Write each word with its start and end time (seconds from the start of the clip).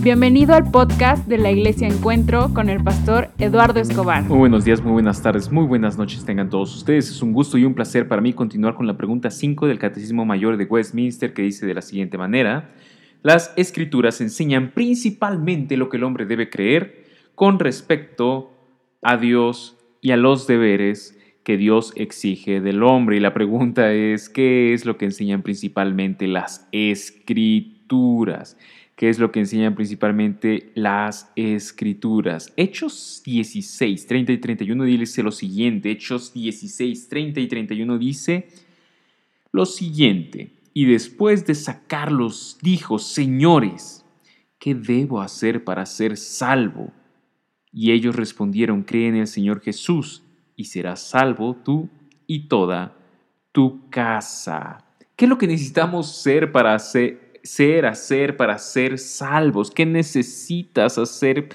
Bienvenido 0.00 0.54
al 0.54 0.70
podcast 0.70 1.26
de 1.26 1.38
la 1.38 1.50
Iglesia 1.50 1.88
Encuentro 1.88 2.54
con 2.54 2.68
el 2.68 2.82
pastor 2.84 3.30
Eduardo 3.36 3.80
Escobar. 3.80 4.22
Muy 4.22 4.38
buenos 4.38 4.64
días, 4.64 4.80
muy 4.80 4.92
buenas 4.92 5.20
tardes, 5.20 5.50
muy 5.50 5.66
buenas 5.66 5.98
noches 5.98 6.24
tengan 6.24 6.48
todos 6.48 6.76
ustedes. 6.76 7.10
Es 7.10 7.20
un 7.20 7.32
gusto 7.32 7.58
y 7.58 7.64
un 7.64 7.74
placer 7.74 8.06
para 8.06 8.22
mí 8.22 8.32
continuar 8.32 8.76
con 8.76 8.86
la 8.86 8.96
pregunta 8.96 9.28
5 9.28 9.66
del 9.66 9.80
Catecismo 9.80 10.24
Mayor 10.24 10.56
de 10.56 10.66
Westminster 10.66 11.34
que 11.34 11.42
dice 11.42 11.66
de 11.66 11.74
la 11.74 11.82
siguiente 11.82 12.16
manera. 12.16 12.70
Las 13.22 13.52
escrituras 13.56 14.20
enseñan 14.20 14.70
principalmente 14.70 15.76
lo 15.76 15.88
que 15.88 15.96
el 15.96 16.04
hombre 16.04 16.26
debe 16.26 16.48
creer 16.48 17.04
con 17.34 17.58
respecto 17.58 18.52
a 19.02 19.16
Dios 19.16 19.76
y 20.00 20.12
a 20.12 20.16
los 20.16 20.46
deberes 20.46 21.18
que 21.42 21.56
Dios 21.56 21.92
exige 21.96 22.60
del 22.60 22.84
hombre. 22.84 23.16
Y 23.16 23.20
la 23.20 23.34
pregunta 23.34 23.92
es, 23.92 24.28
¿qué 24.28 24.74
es 24.74 24.84
lo 24.84 24.96
que 24.96 25.06
enseñan 25.06 25.42
principalmente 25.42 26.28
las 26.28 26.68
escrituras? 26.70 28.56
¿Qué 28.98 29.08
es 29.08 29.20
lo 29.20 29.30
que 29.30 29.38
enseñan 29.38 29.76
principalmente 29.76 30.72
las 30.74 31.30
escrituras. 31.36 32.52
Hechos 32.56 33.22
16, 33.24 34.04
30 34.08 34.32
y 34.32 34.38
31 34.38 34.82
dice 34.82 35.22
lo 35.22 35.30
siguiente. 35.30 35.92
Hechos 35.92 36.34
16, 36.34 37.08
30 37.08 37.38
y 37.38 37.46
31 37.46 37.96
dice 37.96 38.48
lo 39.52 39.66
siguiente. 39.66 40.50
Y 40.74 40.86
después 40.86 41.46
de 41.46 41.54
sacarlos, 41.54 42.58
dijo, 42.60 42.98
señores, 42.98 44.04
¿qué 44.58 44.74
debo 44.74 45.20
hacer 45.20 45.62
para 45.62 45.86
ser 45.86 46.16
salvo? 46.16 46.92
Y 47.72 47.92
ellos 47.92 48.16
respondieron, 48.16 48.82
cree 48.82 49.06
en 49.06 49.14
el 49.14 49.28
Señor 49.28 49.60
Jesús 49.60 50.24
y 50.56 50.64
serás 50.64 51.08
salvo 51.08 51.54
tú 51.54 51.88
y 52.26 52.48
toda 52.48 52.96
tu 53.52 53.88
casa. 53.90 54.84
¿Qué 55.14 55.26
es 55.26 55.28
lo 55.28 55.38
que 55.38 55.46
necesitamos 55.46 56.16
ser 56.16 56.50
para 56.50 56.76
ser 56.80 57.27
ser, 57.48 57.86
hacer 57.86 58.36
para 58.36 58.58
ser 58.58 58.98
salvos? 58.98 59.70
¿Qué 59.70 59.86
necesitas 59.86 60.98
hacer 60.98 61.48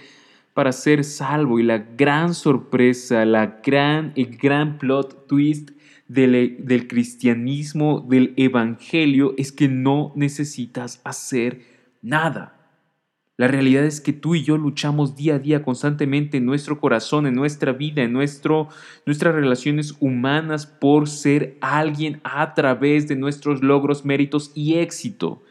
para 0.53 0.71
ser 0.71 1.03
salvo? 1.03 1.59
Y 1.59 1.63
la 1.63 1.77
gran 1.77 2.33
sorpresa, 2.33 3.25
la 3.25 3.61
gran, 3.63 4.13
el 4.15 4.37
gran 4.37 4.77
plot 4.77 5.27
twist 5.27 5.71
del, 6.07 6.65
del 6.65 6.87
cristianismo, 6.87 8.05
del 8.09 8.33
evangelio, 8.37 9.33
es 9.37 9.51
que 9.51 9.67
no 9.67 10.11
necesitas 10.15 11.01
hacer 11.03 11.61
nada. 12.01 12.59
La 13.35 13.47
realidad 13.47 13.83
es 13.83 13.99
que 13.99 14.13
tú 14.13 14.35
y 14.35 14.43
yo 14.43 14.57
luchamos 14.57 15.15
día 15.15 15.35
a 15.35 15.39
día 15.39 15.63
constantemente 15.63 16.37
en 16.37 16.45
nuestro 16.45 16.79
corazón, 16.79 17.25
en 17.25 17.33
nuestra 17.33 17.71
vida, 17.71 18.03
en 18.03 18.13
nuestro, 18.13 18.69
nuestras 19.07 19.33
relaciones 19.33 19.95
humanas 19.99 20.67
por 20.67 21.09
ser 21.09 21.57
alguien 21.59 22.21
a 22.23 22.53
través 22.53 23.07
de 23.07 23.15
nuestros 23.15 23.63
logros, 23.63 24.05
méritos 24.05 24.51
y 24.53 24.75
éxito. 24.75 25.43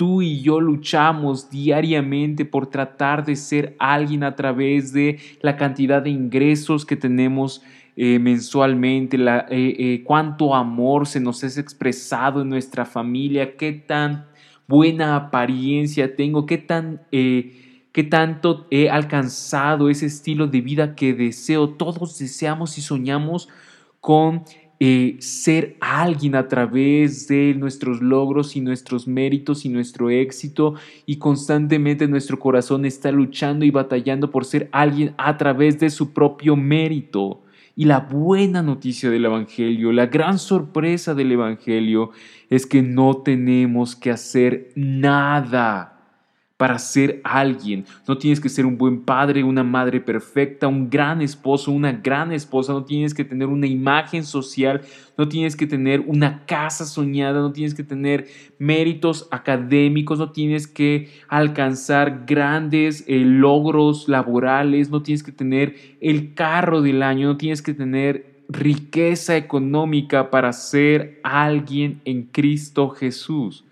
Tú 0.00 0.22
y 0.22 0.40
yo 0.40 0.62
luchamos 0.62 1.50
diariamente 1.50 2.46
por 2.46 2.68
tratar 2.68 3.22
de 3.22 3.36
ser 3.36 3.76
alguien 3.78 4.24
a 4.24 4.34
través 4.34 4.94
de 4.94 5.18
la 5.42 5.58
cantidad 5.58 6.00
de 6.00 6.08
ingresos 6.08 6.86
que 6.86 6.96
tenemos 6.96 7.62
eh, 7.96 8.18
mensualmente, 8.18 9.18
eh, 9.18 9.44
eh, 9.50 10.02
cuánto 10.02 10.54
amor 10.54 11.06
se 11.06 11.20
nos 11.20 11.44
es 11.44 11.58
expresado 11.58 12.40
en 12.40 12.48
nuestra 12.48 12.86
familia, 12.86 13.58
qué 13.58 13.72
tan 13.72 14.24
buena 14.66 15.16
apariencia 15.16 16.16
tengo, 16.16 16.46
qué 16.46 16.56
tan... 16.56 17.02
qué 17.10 18.04
tanto 18.08 18.68
he 18.70 18.88
alcanzado 18.88 19.90
ese 19.90 20.06
estilo 20.06 20.46
de 20.46 20.62
vida 20.62 20.94
que 20.94 21.12
deseo. 21.12 21.68
Todos 21.68 22.18
deseamos 22.18 22.78
y 22.78 22.80
soñamos 22.80 23.50
con 24.00 24.44
eh, 24.82 25.16
ser 25.18 25.76
alguien 25.78 26.34
a 26.34 26.48
través 26.48 27.28
de 27.28 27.54
nuestros 27.54 28.00
logros 28.00 28.56
y 28.56 28.62
nuestros 28.62 29.06
méritos 29.06 29.66
y 29.66 29.68
nuestro 29.68 30.08
éxito 30.08 30.74
y 31.04 31.18
constantemente 31.18 32.08
nuestro 32.08 32.38
corazón 32.38 32.86
está 32.86 33.12
luchando 33.12 33.66
y 33.66 33.70
batallando 33.70 34.30
por 34.30 34.46
ser 34.46 34.70
alguien 34.72 35.12
a 35.18 35.36
través 35.36 35.78
de 35.78 35.90
su 35.90 36.14
propio 36.14 36.56
mérito. 36.56 37.42
Y 37.76 37.84
la 37.84 38.00
buena 38.00 38.62
noticia 38.62 39.10
del 39.10 39.26
Evangelio, 39.26 39.92
la 39.92 40.06
gran 40.06 40.38
sorpresa 40.38 41.14
del 41.14 41.32
Evangelio 41.32 42.12
es 42.48 42.64
que 42.64 42.80
no 42.80 43.18
tenemos 43.18 43.94
que 43.94 44.10
hacer 44.10 44.72
nada 44.76 45.99
para 46.60 46.78
ser 46.78 47.22
alguien. 47.24 47.86
No 48.06 48.18
tienes 48.18 48.38
que 48.38 48.50
ser 48.50 48.66
un 48.66 48.76
buen 48.76 49.00
padre, 49.00 49.42
una 49.42 49.64
madre 49.64 49.98
perfecta, 49.98 50.68
un 50.68 50.90
gran 50.90 51.22
esposo, 51.22 51.72
una 51.72 51.90
gran 51.90 52.32
esposa. 52.32 52.74
No 52.74 52.84
tienes 52.84 53.14
que 53.14 53.24
tener 53.24 53.48
una 53.48 53.66
imagen 53.66 54.24
social, 54.24 54.82
no 55.16 55.26
tienes 55.26 55.56
que 55.56 55.66
tener 55.66 56.00
una 56.00 56.44
casa 56.44 56.84
soñada, 56.84 57.40
no 57.40 57.50
tienes 57.50 57.72
que 57.72 57.82
tener 57.82 58.26
méritos 58.58 59.26
académicos, 59.30 60.18
no 60.18 60.32
tienes 60.32 60.66
que 60.66 61.08
alcanzar 61.28 62.26
grandes 62.26 63.04
eh, 63.08 63.20
logros 63.24 64.06
laborales, 64.06 64.90
no 64.90 65.02
tienes 65.02 65.22
que 65.22 65.32
tener 65.32 65.96
el 66.02 66.34
carro 66.34 66.82
del 66.82 67.02
año, 67.02 67.28
no 67.28 67.36
tienes 67.38 67.62
que 67.62 67.72
tener 67.72 68.44
riqueza 68.50 69.34
económica 69.34 70.28
para 70.28 70.52
ser 70.52 71.20
alguien 71.22 72.02
en 72.04 72.24
Cristo 72.24 72.90
Jesús. 72.90 73.64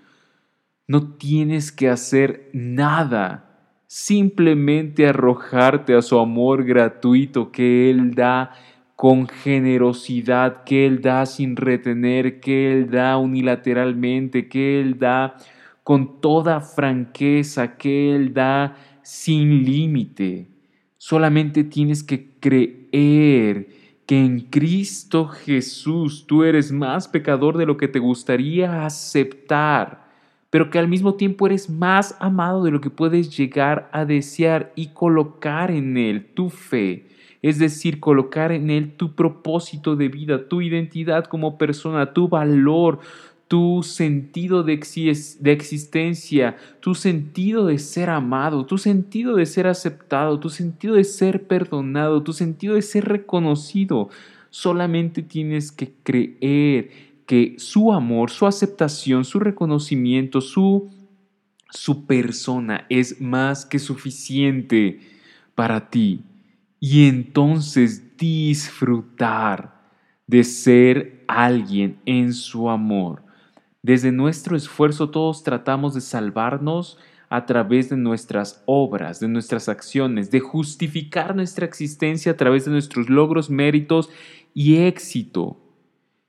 No 0.90 1.02
tienes 1.18 1.70
que 1.70 1.90
hacer 1.90 2.48
nada, 2.54 3.60
simplemente 3.86 5.06
arrojarte 5.06 5.94
a 5.94 6.00
su 6.00 6.18
amor 6.18 6.64
gratuito 6.64 7.52
que 7.52 7.90
Él 7.90 8.14
da 8.14 8.52
con 8.96 9.28
generosidad, 9.28 10.64
que 10.64 10.86
Él 10.86 11.02
da 11.02 11.26
sin 11.26 11.56
retener, 11.56 12.40
que 12.40 12.72
Él 12.72 12.90
da 12.90 13.18
unilateralmente, 13.18 14.48
que 14.48 14.80
Él 14.80 14.98
da 14.98 15.36
con 15.84 16.22
toda 16.22 16.62
franqueza, 16.62 17.76
que 17.76 18.14
Él 18.14 18.32
da 18.32 18.74
sin 19.02 19.64
límite. 19.64 20.48
Solamente 20.96 21.64
tienes 21.64 22.02
que 22.02 22.30
creer 22.40 23.68
que 24.06 24.18
en 24.18 24.40
Cristo 24.40 25.26
Jesús 25.26 26.26
tú 26.26 26.44
eres 26.44 26.72
más 26.72 27.08
pecador 27.08 27.58
de 27.58 27.66
lo 27.66 27.76
que 27.76 27.88
te 27.88 27.98
gustaría 27.98 28.86
aceptar 28.86 30.07
pero 30.50 30.70
que 30.70 30.78
al 30.78 30.88
mismo 30.88 31.14
tiempo 31.14 31.46
eres 31.46 31.68
más 31.68 32.16
amado 32.20 32.64
de 32.64 32.70
lo 32.70 32.80
que 32.80 32.90
puedes 32.90 33.36
llegar 33.36 33.88
a 33.92 34.04
desear 34.04 34.72
y 34.76 34.88
colocar 34.88 35.70
en 35.70 35.96
Él 35.96 36.26
tu 36.34 36.50
fe, 36.50 37.06
es 37.42 37.58
decir, 37.58 38.00
colocar 38.00 38.52
en 38.52 38.70
Él 38.70 38.96
tu 38.96 39.14
propósito 39.14 39.96
de 39.96 40.08
vida, 40.08 40.48
tu 40.48 40.62
identidad 40.62 41.24
como 41.26 41.58
persona, 41.58 42.12
tu 42.12 42.28
valor, 42.28 43.00
tu 43.48 43.82
sentido 43.82 44.62
de, 44.62 44.74
existencia, 44.74 46.56
tu 46.80 46.94
sentido 46.94 47.66
de 47.66 47.78
ser 47.78 48.10
amado, 48.10 48.66
tu 48.66 48.76
sentido 48.76 49.36
de 49.36 49.46
ser 49.46 49.66
aceptado, 49.66 50.38
tu 50.38 50.50
sentido 50.50 50.94
de 50.94 51.04
ser 51.04 51.46
perdonado, 51.46 52.22
tu 52.22 52.34
sentido 52.34 52.74
de 52.74 52.82
ser 52.82 53.06
reconocido. 53.06 54.10
Solamente 54.50 55.22
tienes 55.22 55.72
que 55.72 55.92
creer 56.02 56.90
que 57.28 57.56
su 57.58 57.92
amor, 57.92 58.30
su 58.30 58.46
aceptación, 58.46 59.26
su 59.26 59.38
reconocimiento, 59.38 60.40
su, 60.40 60.90
su 61.68 62.06
persona 62.06 62.86
es 62.88 63.20
más 63.20 63.66
que 63.66 63.78
suficiente 63.78 65.00
para 65.54 65.90
ti. 65.90 66.22
Y 66.80 67.06
entonces 67.06 68.16
disfrutar 68.16 69.78
de 70.26 70.42
ser 70.42 71.22
alguien 71.28 71.98
en 72.06 72.32
su 72.32 72.70
amor. 72.70 73.22
Desde 73.82 74.10
nuestro 74.10 74.56
esfuerzo 74.56 75.10
todos 75.10 75.42
tratamos 75.42 75.92
de 75.92 76.00
salvarnos 76.00 76.96
a 77.28 77.44
través 77.44 77.90
de 77.90 77.98
nuestras 77.98 78.62
obras, 78.64 79.20
de 79.20 79.28
nuestras 79.28 79.68
acciones, 79.68 80.30
de 80.30 80.40
justificar 80.40 81.36
nuestra 81.36 81.66
existencia 81.66 82.32
a 82.32 82.36
través 82.38 82.64
de 82.64 82.70
nuestros 82.70 83.10
logros, 83.10 83.50
méritos 83.50 84.08
y 84.54 84.76
éxito. 84.76 85.67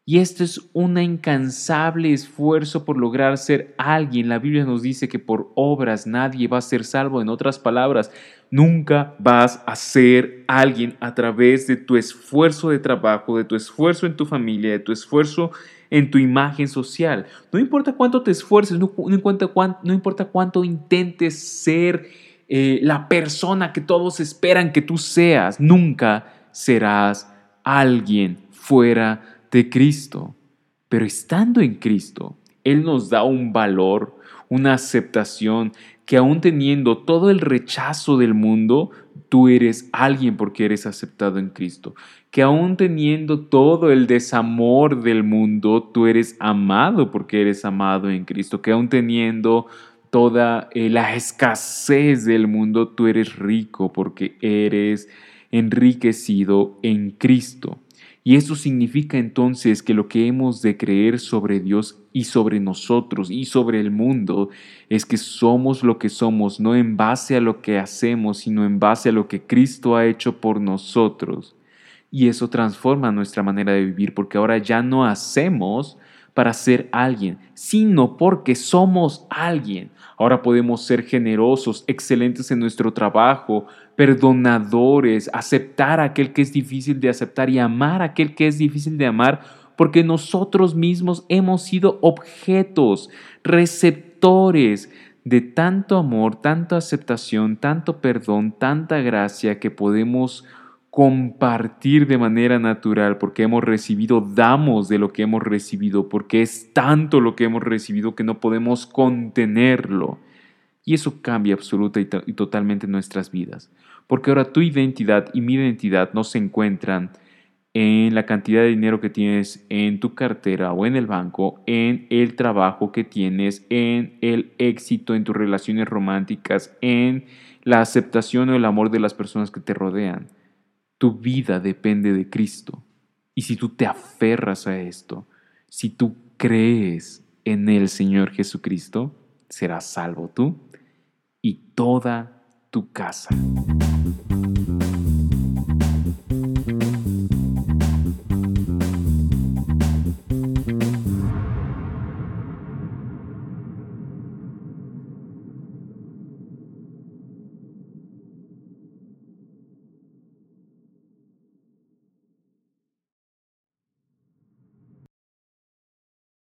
Y 0.09 0.17
esto 0.17 0.43
es 0.43 0.67
un 0.73 0.97
incansable 0.97 2.11
esfuerzo 2.11 2.83
por 2.83 2.97
lograr 2.97 3.37
ser 3.37 3.75
alguien. 3.77 4.27
La 4.27 4.39
Biblia 4.39 4.65
nos 4.65 4.81
dice 4.81 5.07
que 5.07 5.19
por 5.19 5.51
obras 5.53 6.07
nadie 6.07 6.47
va 6.47 6.57
a 6.57 6.61
ser 6.61 6.83
salvo. 6.83 7.21
En 7.21 7.29
otras 7.29 7.59
palabras, 7.59 8.09
nunca 8.49 9.13
vas 9.19 9.61
a 9.67 9.75
ser 9.75 10.45
alguien 10.47 10.97
a 10.99 11.13
través 11.13 11.67
de 11.67 11.75
tu 11.75 11.95
esfuerzo 11.95 12.71
de 12.71 12.79
trabajo, 12.79 13.37
de 13.37 13.43
tu 13.43 13.55
esfuerzo 13.55 14.07
en 14.07 14.15
tu 14.15 14.25
familia, 14.25 14.71
de 14.71 14.79
tu 14.79 14.91
esfuerzo 14.91 15.51
en 15.91 16.09
tu 16.09 16.17
imagen 16.17 16.67
social. 16.67 17.27
No 17.51 17.59
importa 17.59 17.93
cuánto 17.93 18.23
te 18.23 18.31
esfuerces, 18.31 18.79
no, 18.79 18.91
importa, 19.11 19.45
cuánto, 19.45 19.79
no 19.83 19.93
importa, 19.93 20.25
cuánto, 20.25 20.63
intentes 20.63 21.37
ser 21.37 22.09
eh, 22.47 22.79
la 22.81 23.07
persona 23.07 23.71
que 23.73 23.81
todos 23.81 24.19
esperan 24.19 24.71
que 24.71 24.81
tú 24.81 24.97
seas, 24.97 25.59
nunca 25.59 26.33
serás 26.51 27.31
alguien 27.63 28.39
fuera 28.49 29.38
de 29.51 29.69
Cristo. 29.69 30.35
Pero 30.87 31.05
estando 31.05 31.61
en 31.61 31.75
Cristo, 31.75 32.37
Él 32.63 32.83
nos 32.83 33.09
da 33.09 33.23
un 33.23 33.53
valor, 33.53 34.15
una 34.49 34.73
aceptación, 34.73 35.71
que 36.05 36.17
aún 36.17 36.41
teniendo 36.41 36.97
todo 36.97 37.29
el 37.29 37.39
rechazo 37.39 38.17
del 38.17 38.33
mundo, 38.33 38.89
tú 39.29 39.47
eres 39.47 39.87
alguien 39.93 40.35
porque 40.37 40.65
eres 40.65 40.87
aceptado 40.87 41.37
en 41.37 41.49
Cristo. 41.49 41.93
Que 42.31 42.41
aún 42.41 42.77
teniendo 42.77 43.41
todo 43.41 43.91
el 43.91 44.07
desamor 44.07 45.03
del 45.03 45.23
mundo, 45.23 45.83
tú 45.93 46.07
eres 46.07 46.35
amado 46.39 47.11
porque 47.11 47.41
eres 47.41 47.63
amado 47.63 48.09
en 48.09 48.25
Cristo. 48.25 48.61
Que 48.61 48.71
aún 48.71 48.89
teniendo 48.89 49.67
toda 50.09 50.69
eh, 50.73 50.89
la 50.89 51.15
escasez 51.15 52.25
del 52.25 52.47
mundo, 52.47 52.87
tú 52.87 53.07
eres 53.07 53.35
rico 53.35 53.93
porque 53.93 54.35
eres 54.41 55.07
enriquecido 55.51 56.77
en 56.81 57.11
Cristo. 57.11 57.77
Y 58.23 58.35
eso 58.35 58.55
significa 58.55 59.17
entonces 59.17 59.81
que 59.81 59.93
lo 59.93 60.07
que 60.07 60.27
hemos 60.27 60.61
de 60.61 60.77
creer 60.77 61.19
sobre 61.19 61.59
Dios 61.59 61.99
y 62.11 62.25
sobre 62.25 62.59
nosotros 62.59 63.31
y 63.31 63.45
sobre 63.45 63.79
el 63.79 63.91
mundo 63.91 64.49
es 64.89 65.05
que 65.05 65.17
somos 65.17 65.83
lo 65.83 65.97
que 65.97 66.09
somos, 66.09 66.59
no 66.59 66.75
en 66.75 66.97
base 66.97 67.37
a 67.37 67.41
lo 67.41 67.61
que 67.61 67.79
hacemos, 67.79 68.39
sino 68.39 68.65
en 68.65 68.79
base 68.79 69.09
a 69.09 69.13
lo 69.13 69.27
que 69.27 69.41
Cristo 69.41 69.95
ha 69.95 70.05
hecho 70.05 70.41
por 70.41 70.59
nosotros. 70.59 71.55
Y 72.11 72.27
eso 72.27 72.49
transforma 72.49 73.11
nuestra 73.11 73.43
manera 73.43 73.71
de 73.73 73.85
vivir 73.85 74.13
porque 74.13 74.37
ahora 74.37 74.57
ya 74.57 74.81
no 74.81 75.05
hacemos 75.05 75.97
para 76.39 76.53
ser 76.53 76.87
alguien, 76.93 77.37
sino 77.53 78.15
porque 78.15 78.55
somos 78.55 79.27
alguien. 79.29 79.91
Ahora 80.17 80.41
podemos 80.41 80.85
ser 80.85 81.03
generosos, 81.03 81.83
excelentes 81.85 82.49
en 82.49 82.59
nuestro 82.59 82.93
trabajo, 82.93 83.65
perdonadores, 83.97 85.29
aceptar 85.33 85.99
a 85.99 86.05
aquel 86.05 86.31
que 86.31 86.41
es 86.41 86.53
difícil 86.53 86.97
de 87.01 87.09
aceptar 87.09 87.49
y 87.49 87.59
amar 87.59 88.01
a 88.01 88.05
aquel 88.05 88.35
que 88.35 88.47
es 88.47 88.57
difícil 88.57 88.97
de 88.97 89.07
amar, 89.07 89.41
porque 89.75 90.01
nosotros 90.01 90.75
mismos 90.75 91.25
hemos 91.27 91.63
sido 91.63 91.99
objetos, 92.01 93.09
receptores 93.43 94.89
de 95.25 95.41
tanto 95.41 95.97
amor, 95.97 96.37
tanta 96.37 96.77
aceptación, 96.77 97.57
tanto 97.57 97.99
perdón, 97.99 98.53
tanta 98.57 98.99
gracia 98.99 99.59
que 99.59 99.71
podemos 99.71 100.45
compartir 100.89 102.07
de 102.07 102.17
manera 102.17 102.57
natural 102.59 103.17
porque 103.17 103.43
hemos 103.43 103.63
recibido, 103.63 104.21
damos 104.21 104.89
de 104.89 104.97
lo 104.97 105.13
que 105.13 105.23
hemos 105.23 105.43
recibido, 105.43 106.09
porque 106.09 106.41
es 106.41 106.73
tanto 106.73 107.21
lo 107.21 107.35
que 107.35 107.43
hemos 107.43 107.63
recibido 107.63 108.15
que 108.15 108.23
no 108.23 108.39
podemos 108.39 108.85
contenerlo. 108.87 110.19
Y 110.83 110.95
eso 110.95 111.21
cambia 111.21 111.53
absoluta 111.53 111.99
y, 111.99 112.33
totalmente 112.33 112.87
nuestras 112.87 113.29
vidas. 113.31 113.71
Porque 114.07 114.31
ahora 114.31 114.51
tu 114.51 114.61
identidad 114.61 115.29
y 115.33 115.41
mi 115.41 115.53
identidad 115.53 116.11
no 116.13 116.23
se 116.23 116.39
encuentran 116.39 117.11
en 117.75 118.15
la 118.15 118.25
cantidad 118.25 118.61
de 118.61 118.69
dinero 118.69 118.99
que 118.99 119.11
tienes 119.11 119.67
en 119.69 119.99
tu 119.99 120.15
cartera 120.15 120.73
o 120.73 120.87
en 120.87 120.95
el 120.95 121.05
banco, 121.05 121.61
en 121.67 122.07
el 122.09 122.35
trabajo 122.35 122.91
que 122.91 123.03
tienes, 123.03 123.67
en 123.69 124.17
el 124.21 124.53
éxito 124.57 125.13
en 125.13 125.23
tus 125.23 125.35
relaciones 125.35 125.87
románticas, 125.87 126.75
en 126.81 127.25
la 127.63 127.81
aceptación 127.81 128.49
o 128.49 128.55
el 128.55 128.65
amor 128.65 128.89
de 128.89 128.99
las 128.99 129.13
personas 129.13 129.51
que 129.51 129.59
te 129.59 129.75
rodean. 129.75 130.27
Tu 130.99 131.13
vida 131.13 131.59
depende 131.59 132.13
de 132.13 132.29
Cristo. 132.29 132.83
Y 133.33 133.41
si 133.41 133.55
tú 133.55 133.69
te 133.69 133.87
aferras 133.87 134.67
a 134.67 134.79
esto, 134.79 135.27
si 135.67 135.89
tú 135.89 136.15
crees 136.37 137.25
en 137.45 137.69
el 137.69 137.89
Señor 137.89 138.31
Jesucristo, 138.31 139.15
serás 139.49 139.85
salvo 139.85 140.29
tú 140.29 140.59
y 141.41 141.71
toda 141.73 142.43
tu 142.69 142.91
casa. 142.91 143.29